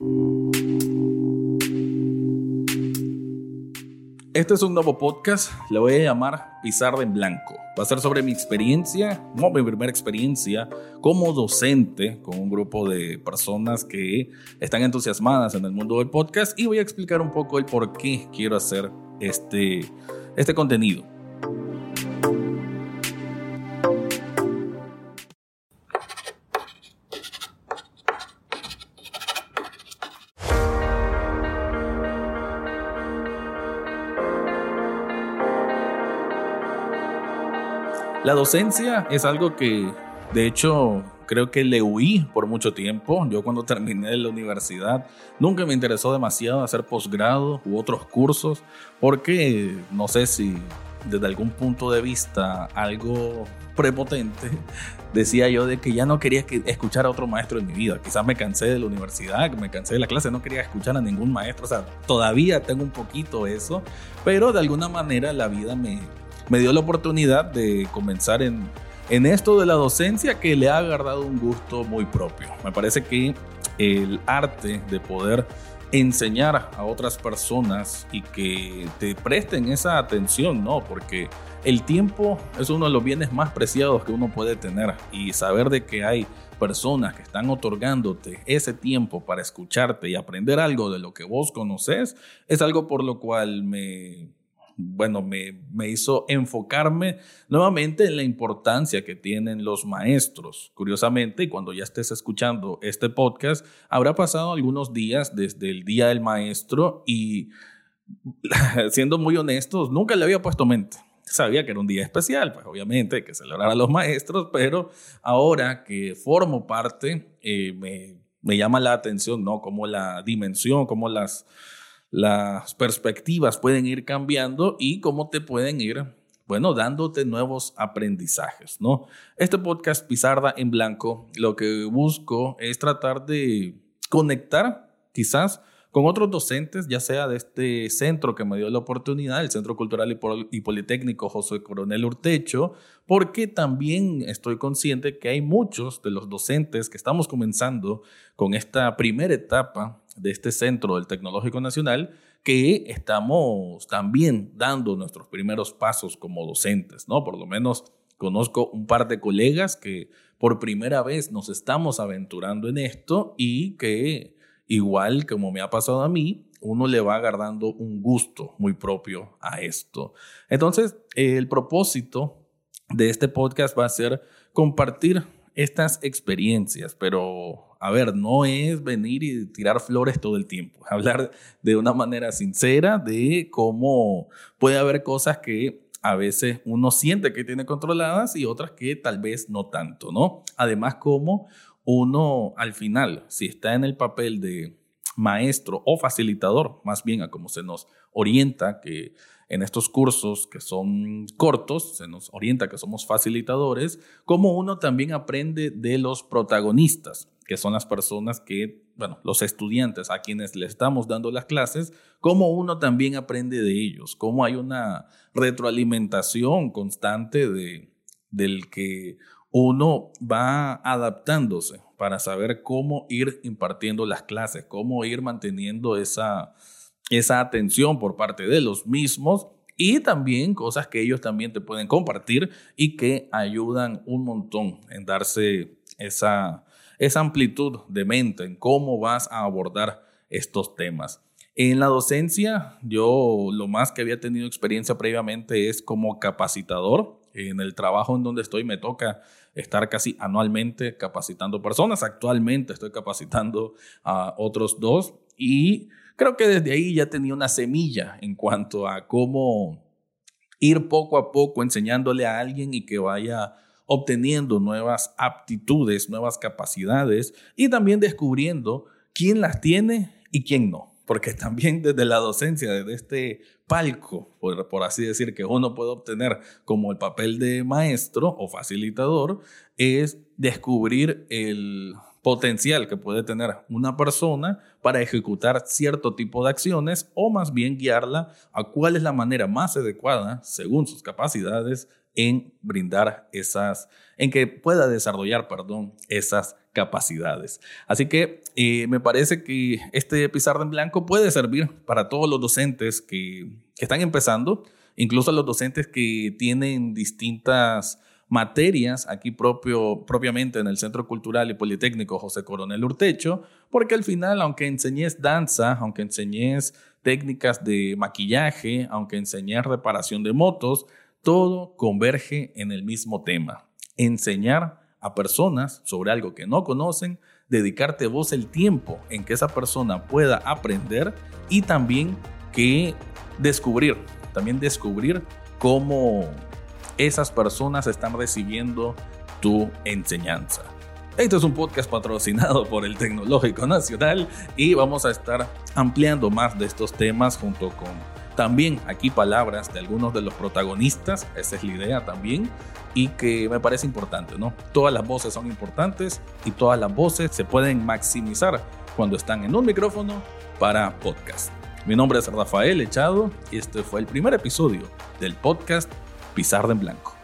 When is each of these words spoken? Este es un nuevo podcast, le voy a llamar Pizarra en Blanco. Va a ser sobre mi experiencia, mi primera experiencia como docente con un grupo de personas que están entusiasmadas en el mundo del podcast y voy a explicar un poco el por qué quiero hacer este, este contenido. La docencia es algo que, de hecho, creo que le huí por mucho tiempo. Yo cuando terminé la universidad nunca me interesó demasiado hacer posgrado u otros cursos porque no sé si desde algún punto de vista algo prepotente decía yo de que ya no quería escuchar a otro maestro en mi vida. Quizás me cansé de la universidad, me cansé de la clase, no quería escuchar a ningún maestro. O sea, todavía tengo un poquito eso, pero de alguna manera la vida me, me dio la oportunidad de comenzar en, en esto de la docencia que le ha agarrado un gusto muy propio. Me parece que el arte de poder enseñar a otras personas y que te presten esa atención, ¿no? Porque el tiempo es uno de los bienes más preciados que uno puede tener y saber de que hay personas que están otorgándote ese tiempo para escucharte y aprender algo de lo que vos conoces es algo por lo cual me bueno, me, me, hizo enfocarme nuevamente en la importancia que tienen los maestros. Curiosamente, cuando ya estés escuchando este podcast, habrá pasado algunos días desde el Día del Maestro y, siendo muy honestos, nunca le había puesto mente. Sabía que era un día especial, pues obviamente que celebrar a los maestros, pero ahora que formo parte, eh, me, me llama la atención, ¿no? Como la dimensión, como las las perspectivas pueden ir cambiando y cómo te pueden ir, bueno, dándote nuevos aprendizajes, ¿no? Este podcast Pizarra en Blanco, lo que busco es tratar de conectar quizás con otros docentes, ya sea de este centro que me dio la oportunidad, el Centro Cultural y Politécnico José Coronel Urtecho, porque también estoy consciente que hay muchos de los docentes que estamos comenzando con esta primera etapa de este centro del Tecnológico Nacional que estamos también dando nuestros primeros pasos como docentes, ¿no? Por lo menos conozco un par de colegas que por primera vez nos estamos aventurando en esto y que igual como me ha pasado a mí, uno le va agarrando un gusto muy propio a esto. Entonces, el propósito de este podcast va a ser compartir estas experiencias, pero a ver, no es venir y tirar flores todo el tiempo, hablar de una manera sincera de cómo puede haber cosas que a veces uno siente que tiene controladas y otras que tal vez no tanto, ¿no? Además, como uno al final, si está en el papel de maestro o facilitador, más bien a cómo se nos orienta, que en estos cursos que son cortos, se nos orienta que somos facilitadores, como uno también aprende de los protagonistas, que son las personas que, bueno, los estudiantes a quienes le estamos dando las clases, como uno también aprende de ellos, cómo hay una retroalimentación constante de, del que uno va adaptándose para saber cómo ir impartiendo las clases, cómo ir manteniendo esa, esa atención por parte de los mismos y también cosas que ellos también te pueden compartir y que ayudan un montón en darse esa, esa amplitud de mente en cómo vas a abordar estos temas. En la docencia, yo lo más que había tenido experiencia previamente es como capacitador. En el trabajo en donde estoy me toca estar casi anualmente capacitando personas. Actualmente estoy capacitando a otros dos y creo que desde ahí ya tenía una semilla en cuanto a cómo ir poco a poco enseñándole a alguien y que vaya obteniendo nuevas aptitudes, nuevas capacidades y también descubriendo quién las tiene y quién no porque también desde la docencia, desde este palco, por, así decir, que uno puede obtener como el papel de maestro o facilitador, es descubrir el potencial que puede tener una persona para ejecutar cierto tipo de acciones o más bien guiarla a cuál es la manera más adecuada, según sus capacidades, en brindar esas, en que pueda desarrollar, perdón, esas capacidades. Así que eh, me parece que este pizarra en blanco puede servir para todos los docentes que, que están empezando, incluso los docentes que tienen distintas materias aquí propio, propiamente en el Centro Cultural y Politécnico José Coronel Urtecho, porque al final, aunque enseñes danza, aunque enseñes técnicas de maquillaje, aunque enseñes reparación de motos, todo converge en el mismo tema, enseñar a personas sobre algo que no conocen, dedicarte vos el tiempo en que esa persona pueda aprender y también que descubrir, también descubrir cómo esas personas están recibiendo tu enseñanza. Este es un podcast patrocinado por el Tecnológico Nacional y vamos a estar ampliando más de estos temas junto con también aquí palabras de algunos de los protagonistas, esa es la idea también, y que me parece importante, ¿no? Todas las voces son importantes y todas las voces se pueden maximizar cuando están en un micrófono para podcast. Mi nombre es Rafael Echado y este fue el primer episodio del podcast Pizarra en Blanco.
Este 0.00 0.06
es 4.54 4.62
un 4.62 4.72
nuevo 4.72 4.96
podcast, 4.96 5.50
le 5.70 5.80
voy 5.80 5.94
a 5.94 6.04
llamar 6.04 6.60
Pizarra 6.62 7.02
en 7.02 7.12
Blanco. 7.12 7.56
Va 7.76 7.82
a 7.82 7.84
ser 7.84 7.98
sobre 7.98 8.22
mi 8.22 8.30
experiencia, 8.30 9.20
mi 9.34 9.62
primera 9.64 9.90
experiencia 9.90 10.68
como 11.00 11.32
docente 11.32 12.20
con 12.22 12.38
un 12.38 12.48
grupo 12.48 12.88
de 12.88 13.18
personas 13.18 13.84
que 13.84 14.30
están 14.60 14.82
entusiasmadas 14.82 15.56
en 15.56 15.64
el 15.64 15.72
mundo 15.72 15.98
del 15.98 16.10
podcast 16.10 16.56
y 16.56 16.66
voy 16.66 16.78
a 16.78 16.82
explicar 16.82 17.20
un 17.20 17.32
poco 17.32 17.58
el 17.58 17.64
por 17.64 17.92
qué 17.94 18.28
quiero 18.32 18.54
hacer 18.54 18.92
este, 19.18 19.80
este 20.36 20.54
contenido. 20.54 21.02
La 38.24 38.34
docencia 38.34 39.06
es 39.10 39.24
algo 39.24 39.54
que, 39.54 39.92
de 40.34 40.46
hecho, 40.46 41.04
creo 41.26 41.52
que 41.52 41.62
le 41.62 41.82
huí 41.82 42.26
por 42.34 42.46
mucho 42.46 42.74
tiempo. 42.74 43.24
Yo 43.30 43.42
cuando 43.42 43.62
terminé 43.62 44.16
la 44.16 44.28
universidad 44.28 45.06
nunca 45.38 45.64
me 45.64 45.72
interesó 45.72 46.12
demasiado 46.12 46.64
hacer 46.64 46.84
posgrado 46.84 47.60
u 47.64 47.78
otros 47.78 48.04
cursos 48.06 48.64
porque 49.00 49.76
no 49.92 50.08
sé 50.08 50.26
si 50.26 50.58
desde 51.08 51.26
algún 51.26 51.50
punto 51.50 51.92
de 51.92 52.02
vista 52.02 52.64
algo 52.74 53.44
prepotente 53.76 54.50
decía 55.14 55.48
yo 55.48 55.66
de 55.66 55.78
que 55.78 55.92
ya 55.92 56.04
no 56.04 56.18
quería 56.18 56.44
escuchar 56.66 57.06
a 57.06 57.10
otro 57.10 57.28
maestro 57.28 57.60
en 57.60 57.68
mi 57.68 57.72
vida. 57.72 58.00
Quizás 58.02 58.26
me 58.26 58.34
cansé 58.34 58.66
de 58.66 58.80
la 58.80 58.86
universidad, 58.86 59.48
me 59.52 59.70
cansé 59.70 59.94
de 59.94 60.00
la 60.00 60.08
clase, 60.08 60.32
no 60.32 60.42
quería 60.42 60.62
escuchar 60.62 60.96
a 60.96 61.00
ningún 61.00 61.32
maestro. 61.32 61.66
O 61.66 61.68
sea, 61.68 61.86
todavía 62.06 62.64
tengo 62.64 62.82
un 62.82 62.90
poquito 62.90 63.46
eso, 63.46 63.82
pero 64.24 64.52
de 64.52 64.58
alguna 64.58 64.88
manera 64.88 65.32
la 65.32 65.46
vida 65.46 65.76
me, 65.76 66.00
me 66.48 66.58
dio 66.58 66.72
la 66.72 66.80
oportunidad 66.80 67.44
de 67.44 67.88
comenzar 67.92 68.42
en, 68.42 68.68
en 69.10 69.26
esto 69.26 69.58
de 69.58 69.66
la 69.66 69.74
docencia 69.74 70.40
que 70.40 70.56
le 70.56 70.68
ha 70.68 70.78
agarrado 70.78 71.22
un 71.22 71.38
gusto 71.38 71.84
muy 71.84 72.04
propio. 72.06 72.48
Me 72.64 72.72
parece 72.72 73.02
que 73.02 73.34
el 73.78 74.20
arte 74.26 74.80
de 74.90 75.00
poder 75.00 75.46
enseñar 75.92 76.70
a 76.76 76.84
otras 76.84 77.16
personas 77.16 78.06
y 78.12 78.22
que 78.22 78.86
te 78.98 79.14
presten 79.14 79.72
esa 79.72 79.98
atención, 79.98 80.62
¿no? 80.62 80.84
Porque 80.84 81.30
el 81.64 81.82
tiempo 81.82 82.38
es 82.58 82.70
uno 82.70 82.86
de 82.86 82.92
los 82.92 83.02
bienes 83.02 83.32
más 83.32 83.50
preciados 83.52 84.04
que 84.04 84.12
uno 84.12 84.30
puede 84.32 84.56
tener 84.56 84.94
y 85.12 85.32
saber 85.32 85.70
de 85.70 85.84
que 85.84 86.04
hay 86.04 86.26
personas 86.58 87.14
que 87.14 87.22
están 87.22 87.48
otorgándote 87.50 88.40
ese 88.46 88.74
tiempo 88.74 89.24
para 89.24 89.40
escucharte 89.40 90.08
y 90.08 90.16
aprender 90.16 90.60
algo 90.60 90.90
de 90.90 90.98
lo 90.98 91.14
que 91.14 91.24
vos 91.24 91.52
conoces 91.52 92.16
es 92.48 92.62
algo 92.62 92.86
por 92.86 93.04
lo 93.04 93.20
cual 93.20 93.62
me 93.62 94.28
bueno, 94.80 95.22
me, 95.22 95.60
me, 95.72 95.88
hizo 95.88 96.24
enfocarme 96.28 97.18
nuevamente 97.48 98.06
en 98.06 98.14
la 98.16 98.22
importancia 98.22 99.04
que 99.04 99.16
tienen 99.16 99.64
los 99.64 99.84
maestros. 99.84 100.70
Curiosamente, 100.74 101.48
cuando 101.48 101.72
ya 101.72 101.82
estés 101.82 102.12
escuchando 102.12 102.78
este 102.80 103.10
podcast, 103.10 103.66
habrá 103.88 104.14
pasado 104.14 104.52
algunos 104.52 104.92
días 104.92 105.34
desde 105.34 105.70
el 105.70 105.84
Día 105.84 106.06
del 106.06 106.20
Maestro 106.20 107.02
y, 107.06 107.50
siendo 108.90 109.18
muy 109.18 109.36
honestos, 109.36 109.90
nunca 109.90 110.14
le 110.14 110.22
había 110.22 110.40
puesto 110.40 110.64
mente. 110.64 110.98
Sabía 111.24 111.64
que 111.64 111.72
era 111.72 111.80
un 111.80 111.88
día 111.88 112.04
especial, 112.04 112.52
pues 112.52 112.64
obviamente 112.64 113.24
que 113.24 113.34
celebrar 113.34 113.70
a 113.70 113.74
los 113.74 113.90
maestros, 113.90 114.48
pero 114.52 114.90
ahora 115.22 115.82
que 115.82 116.14
formo 116.14 116.68
parte, 116.68 117.36
eh, 117.42 117.72
me, 117.72 118.16
me 118.42 118.56
llama 118.56 118.78
la 118.78 118.92
atención, 118.92 119.42
¿no? 119.42 119.60
Como 119.60 119.88
la 119.88 120.22
dimensión, 120.22 120.86
como 120.86 121.08
las 121.08 121.46
las 122.10 122.74
perspectivas 122.74 123.58
pueden 123.58 123.86
ir 123.86 124.04
cambiando 124.04 124.76
y 124.78 125.00
cómo 125.00 125.28
te 125.28 125.40
pueden 125.40 125.80
ir, 125.80 126.14
bueno, 126.46 126.72
dándote 126.72 127.24
nuevos 127.24 127.74
aprendizajes, 127.76 128.80
¿no? 128.80 129.06
Este 129.36 129.58
podcast 129.58 130.06
Pizarra 130.06 130.54
en 130.56 130.70
Blanco, 130.70 131.26
lo 131.36 131.56
que 131.56 131.84
busco 131.84 132.56
es 132.60 132.78
tratar 132.78 133.26
de 133.26 133.74
conectar 134.08 134.94
quizás 135.12 135.60
con 135.90 136.06
otros 136.06 136.30
docentes, 136.30 136.86
ya 136.86 137.00
sea 137.00 137.26
de 137.28 137.36
este 137.36 137.90
centro 137.90 138.34
que 138.34 138.44
me 138.44 138.58
dio 138.58 138.68
la 138.70 138.78
oportunidad, 138.78 139.40
el 139.40 139.50
Centro 139.50 139.74
Cultural 139.74 140.18
y 140.50 140.60
Politécnico 140.60 141.28
José 141.28 141.62
Coronel 141.62 142.04
Urtecho, 142.04 142.74
porque 143.06 143.46
también 143.46 144.22
estoy 144.22 144.58
consciente 144.58 145.18
que 145.18 145.30
hay 145.30 145.40
muchos 145.40 146.02
de 146.02 146.10
los 146.10 146.28
docentes 146.28 146.90
que 146.90 146.98
estamos 146.98 147.26
comenzando 147.26 148.02
con 148.36 148.54
esta 148.54 148.96
primera 148.96 149.32
etapa 149.32 150.02
de 150.20 150.30
este 150.30 150.52
centro 150.52 150.96
del 150.96 151.06
Tecnológico 151.06 151.60
Nacional 151.60 152.14
que 152.42 152.84
estamos 152.88 153.86
también 153.86 154.52
dando 154.54 154.96
nuestros 154.96 155.28
primeros 155.28 155.72
pasos 155.72 156.16
como 156.16 156.46
docentes, 156.46 157.08
¿no? 157.08 157.24
Por 157.24 157.38
lo 157.38 157.46
menos 157.46 157.84
conozco 158.16 158.68
un 158.70 158.86
par 158.86 159.08
de 159.08 159.20
colegas 159.20 159.76
que 159.76 160.10
por 160.38 160.58
primera 160.58 161.02
vez 161.02 161.32
nos 161.32 161.48
estamos 161.48 162.00
aventurando 162.00 162.68
en 162.68 162.78
esto 162.78 163.34
y 163.36 163.76
que 163.76 164.36
igual 164.66 165.26
como 165.26 165.50
me 165.50 165.60
ha 165.60 165.70
pasado 165.70 166.02
a 166.02 166.08
mí, 166.08 166.48
uno 166.60 166.86
le 166.86 167.00
va 167.00 167.16
agarrando 167.16 167.72
un 167.72 168.02
gusto 168.02 168.54
muy 168.58 168.72
propio 168.72 169.36
a 169.40 169.60
esto. 169.60 170.14
Entonces, 170.48 170.96
el 171.14 171.48
propósito 171.48 172.48
de 172.90 173.10
este 173.10 173.28
podcast 173.28 173.78
va 173.78 173.84
a 173.84 173.90
ser 173.90 174.22
compartir 174.52 175.24
estas 175.58 175.98
experiencias, 176.02 176.94
pero 176.94 177.76
a 177.80 177.90
ver, 177.90 178.14
no 178.14 178.44
es 178.44 178.84
venir 178.84 179.24
y 179.24 179.44
tirar 179.46 179.80
flores 179.80 180.20
todo 180.20 180.36
el 180.36 180.46
tiempo, 180.46 180.84
hablar 180.88 181.32
de 181.62 181.76
una 181.76 181.92
manera 181.92 182.30
sincera 182.30 182.96
de 182.98 183.48
cómo 183.50 184.28
puede 184.58 184.78
haber 184.78 185.02
cosas 185.02 185.38
que 185.38 185.88
a 186.00 186.14
veces 186.14 186.60
uno 186.64 186.92
siente 186.92 187.32
que 187.32 187.42
tiene 187.42 187.66
controladas 187.66 188.36
y 188.36 188.44
otras 188.44 188.70
que 188.70 188.94
tal 188.94 189.18
vez 189.18 189.50
no 189.50 189.66
tanto, 189.66 190.12
¿no? 190.12 190.44
Además, 190.56 190.94
como 190.94 191.48
uno 191.82 192.54
al 192.56 192.72
final, 192.72 193.24
si 193.26 193.46
está 193.46 193.74
en 193.74 193.82
el 193.82 193.96
papel 193.96 194.40
de 194.40 194.77
maestro 195.18 195.82
o 195.84 195.98
facilitador, 195.98 196.80
más 196.84 197.02
bien 197.02 197.22
a 197.22 197.30
cómo 197.30 197.48
se 197.48 197.64
nos 197.64 197.88
orienta, 198.12 198.80
que 198.80 199.14
en 199.48 199.62
estos 199.62 199.88
cursos 199.88 200.46
que 200.46 200.60
son 200.60 201.26
cortos, 201.36 201.96
se 201.96 202.06
nos 202.06 202.32
orienta 202.32 202.68
que 202.68 202.78
somos 202.78 203.04
facilitadores, 203.04 203.98
como 204.24 204.56
uno 204.56 204.78
también 204.78 205.12
aprende 205.12 205.70
de 205.70 205.98
los 205.98 206.22
protagonistas, 206.22 207.28
que 207.46 207.56
son 207.56 207.72
las 207.72 207.84
personas 207.84 208.38
que, 208.38 208.84
bueno, 208.94 209.18
los 209.24 209.42
estudiantes 209.42 210.08
a 210.08 210.20
quienes 210.20 210.54
le 210.54 210.66
estamos 210.66 211.08
dando 211.08 211.32
las 211.32 211.46
clases, 211.46 211.92
como 212.20 212.50
uno 212.50 212.78
también 212.78 213.16
aprende 213.16 213.60
de 213.60 213.72
ellos, 213.72 214.14
cómo 214.14 214.44
hay 214.44 214.54
una 214.54 215.06
retroalimentación 215.34 216.70
constante 216.70 217.50
de, 217.50 217.90
del 218.30 218.70
que 218.70 219.18
uno 219.50 220.12
va 220.22 220.74
adaptándose 220.74 221.87
para 221.98 222.18
saber 222.18 222.62
cómo 222.62 223.06
ir 223.10 223.40
impartiendo 223.42 224.06
las 224.06 224.22
clases, 224.22 224.64
cómo 224.64 225.04
ir 225.04 225.20
manteniendo 225.20 225.98
esa, 225.98 226.54
esa 227.10 227.40
atención 227.40 227.98
por 227.98 228.16
parte 228.16 228.46
de 228.46 228.60
los 228.60 228.86
mismos 228.86 229.48
y 229.76 230.00
también 230.00 230.54
cosas 230.54 230.88
que 230.88 231.02
ellos 231.02 231.20
también 231.20 231.52
te 231.52 231.60
pueden 231.60 231.86
compartir 231.86 232.50
y 232.76 232.96
que 232.96 233.28
ayudan 233.32 234.02
un 234.06 234.24
montón 234.24 234.80
en 234.90 235.04
darse 235.04 235.78
esa, 235.98 236.64
esa 236.98 237.20
amplitud 237.20 237.80
de 237.88 238.04
mente 238.04 238.44
en 238.44 238.56
cómo 238.56 238.98
vas 238.98 239.30
a 239.30 239.40
abordar 239.40 240.04
estos 240.30 240.74
temas. 240.74 241.22
En 241.54 241.80
la 241.80 241.86
docencia, 241.86 242.78
yo 242.82 243.48
lo 243.52 243.66
más 243.66 243.90
que 243.90 244.02
había 244.02 244.20
tenido 244.20 244.46
experiencia 244.46 244.96
previamente 244.96 245.68
es 245.68 245.82
como 245.82 246.20
capacitador. 246.20 247.18
En 247.34 247.60
el 247.60 247.74
trabajo 247.74 248.16
en 248.16 248.22
donde 248.22 248.42
estoy 248.42 248.62
me 248.62 248.76
toca 248.76 249.20
estar 249.58 249.88
casi 249.88 250.16
anualmente 250.20 250.96
capacitando 250.96 251.60
personas. 251.60 252.02
Actualmente 252.02 252.72
estoy 252.72 252.92
capacitando 252.92 253.74
a 254.04 254.34
otros 254.38 254.78
dos 254.78 255.14
y 255.36 255.88
creo 256.16 256.36
que 256.36 256.46
desde 256.46 256.72
ahí 256.72 256.94
ya 256.94 257.10
tenía 257.10 257.34
una 257.34 257.48
semilla 257.48 258.16
en 258.20 258.36
cuanto 258.36 258.86
a 258.86 259.06
cómo 259.06 259.84
ir 260.60 260.88
poco 260.88 261.18
a 261.18 261.32
poco 261.32 261.62
enseñándole 261.62 262.24
a 262.24 262.38
alguien 262.38 262.72
y 262.72 262.86
que 262.86 262.98
vaya 262.98 263.54
obteniendo 263.86 264.60
nuevas 264.60 265.14
aptitudes, 265.18 266.08
nuevas 266.08 266.38
capacidades 266.38 267.34
y 267.56 267.68
también 267.68 268.00
descubriendo 268.00 268.86
quién 269.12 269.40
las 269.40 269.60
tiene 269.60 270.12
y 270.30 270.44
quién 270.44 270.70
no 270.70 270.97
porque 271.08 271.32
también 271.32 271.80
desde 271.80 272.04
la 272.04 272.16
docencia, 272.16 272.70
desde 272.70 272.92
este 272.92 273.40
palco, 273.66 274.36
por, 274.40 274.82
así 274.84 275.06
decir, 275.06 275.34
que 275.34 275.46
uno 275.46 275.74
puede 275.74 275.90
obtener 275.90 276.38
como 276.66 276.92
el 276.92 276.98
papel 276.98 277.38
de 277.38 277.64
maestro 277.64 278.36
o 278.38 278.46
facilitador, 278.46 279.40
es 279.78 280.18
descubrir 280.36 281.26
el 281.30 281.94
potencial 282.20 282.88
que 282.88 282.98
puede 282.98 283.22
tener 283.22 283.56
una 283.70 283.96
persona 283.96 284.58
para 284.82 285.00
ejecutar 285.00 285.62
cierto 285.64 286.14
tipo 286.14 286.44
de 286.44 286.50
acciones 286.50 287.10
o 287.14 287.30
más 287.30 287.54
bien 287.54 287.78
guiarla 287.78 288.34
a 288.52 288.64
cuál 288.64 288.94
es 288.94 289.02
la 289.02 289.14
manera 289.14 289.46
más 289.46 289.78
adecuada, 289.78 290.42
según 290.44 290.86
sus 290.86 291.02
capacidades, 291.02 291.88
en 292.14 292.52
brindar 292.60 293.30
esas, 293.32 293.88
en 294.18 294.30
que 294.30 294.46
pueda 294.46 294.88
desarrollar, 294.88 295.48
perdón, 295.48 295.94
esas 296.08 296.56
capacidades. 296.78 297.60
Así 297.86 298.06
que 298.06 298.42
eh, 298.56 298.86
me 298.86 299.00
parece 299.00 299.42
que 299.42 299.80
este 299.92 300.28
pizarra 300.28 300.62
en 300.62 300.70
blanco 300.70 301.06
puede 301.06 301.30
servir 301.30 301.68
para 301.84 302.08
todos 302.08 302.28
los 302.30 302.40
docentes 302.40 303.00
que, 303.00 303.50
que 303.76 303.84
están 303.84 304.00
empezando, 304.00 304.62
incluso 304.96 305.32
los 305.32 305.44
docentes 305.44 305.86
que 305.88 306.34
tienen 306.38 306.94
distintas 306.94 307.98
materias 308.28 309.08
aquí 309.08 309.30
propio, 309.30 310.04
propiamente 310.06 310.58
en 310.60 310.66
el 310.66 310.76
Centro 310.76 311.06
Cultural 311.06 311.50
y 311.50 311.54
Politécnico 311.54 312.18
José 312.18 312.44
Coronel 312.44 312.84
Urtecho, 312.84 313.42
porque 313.70 313.94
al 313.94 314.04
final, 314.04 314.40
aunque 314.40 314.66
enseñes 314.66 315.20
danza, 315.20 315.72
aunque 315.72 316.02
enseñes 316.02 316.74
técnicas 317.02 317.64
de 317.64 317.96
maquillaje, 317.96 318.86
aunque 318.90 319.16
enseñes 319.16 319.64
reparación 319.64 320.22
de 320.22 320.32
motos, 320.32 320.86
todo 321.22 321.74
converge 321.76 322.52
en 322.54 322.70
el 322.70 322.82
mismo 322.82 323.24
tema, 323.24 323.66
enseñar 323.96 324.87
a 325.00 325.14
personas 325.14 325.80
sobre 325.84 326.10
algo 326.10 326.34
que 326.34 326.46
no 326.46 326.64
conocen, 326.64 327.18
dedicarte 327.48 328.06
vos 328.06 328.32
el 328.32 328.46
tiempo 328.46 328.98
en 329.10 329.24
que 329.24 329.34
esa 329.34 329.48
persona 329.48 330.04
pueda 330.06 330.36
aprender 330.44 331.14
y 331.48 331.62
también 331.62 332.16
que 332.52 332.94
descubrir, 333.38 333.96
también 334.32 334.60
descubrir 334.60 335.22
cómo 335.58 336.24
esas 336.98 337.30
personas 337.30 337.86
están 337.86 338.16
recibiendo 338.16 338.94
tu 339.40 339.70
enseñanza. 339.84 340.62
Este 341.16 341.36
es 341.36 341.42
un 341.42 341.52
podcast 341.52 341.90
patrocinado 341.90 342.64
por 342.64 342.84
el 342.84 342.96
Tecnológico 342.96 343.66
Nacional 343.66 344.28
y 344.56 344.74
vamos 344.74 345.04
a 345.04 345.10
estar 345.10 345.48
ampliando 345.74 346.30
más 346.30 346.58
de 346.58 346.66
estos 346.66 346.92
temas 346.92 347.36
junto 347.36 347.70
con 347.70 347.88
también 348.38 348.78
aquí 348.86 349.10
palabras 349.10 349.74
de 349.74 349.80
algunos 349.80 350.14
de 350.14 350.22
los 350.22 350.32
protagonistas, 350.32 351.26
esa 351.34 351.56
es 351.56 351.64
la 351.64 351.72
idea 351.72 352.04
también, 352.04 352.48
y 352.94 353.08
que 353.08 353.48
me 353.48 353.58
parece 353.58 353.84
importante, 353.84 354.38
¿no? 354.38 354.54
Todas 354.72 354.94
las 354.94 355.04
voces 355.04 355.34
son 355.34 355.48
importantes 355.48 356.20
y 356.44 356.52
todas 356.52 356.78
las 356.78 356.94
voces 356.94 357.32
se 357.32 357.44
pueden 357.44 357.84
maximizar 357.84 358.62
cuando 358.96 359.16
están 359.16 359.42
en 359.42 359.56
un 359.56 359.66
micrófono 359.66 360.22
para 360.60 360.96
podcast. 361.00 361.50
Mi 361.84 361.96
nombre 361.96 362.20
es 362.20 362.32
Rafael 362.32 362.80
Echado 362.80 363.32
y 363.50 363.58
este 363.58 363.82
fue 363.82 363.98
el 363.98 364.06
primer 364.06 364.32
episodio 364.34 364.82
del 365.18 365.34
podcast 365.34 365.90
Pizarra 366.36 366.70
en 366.70 366.78
Blanco. 366.78 367.17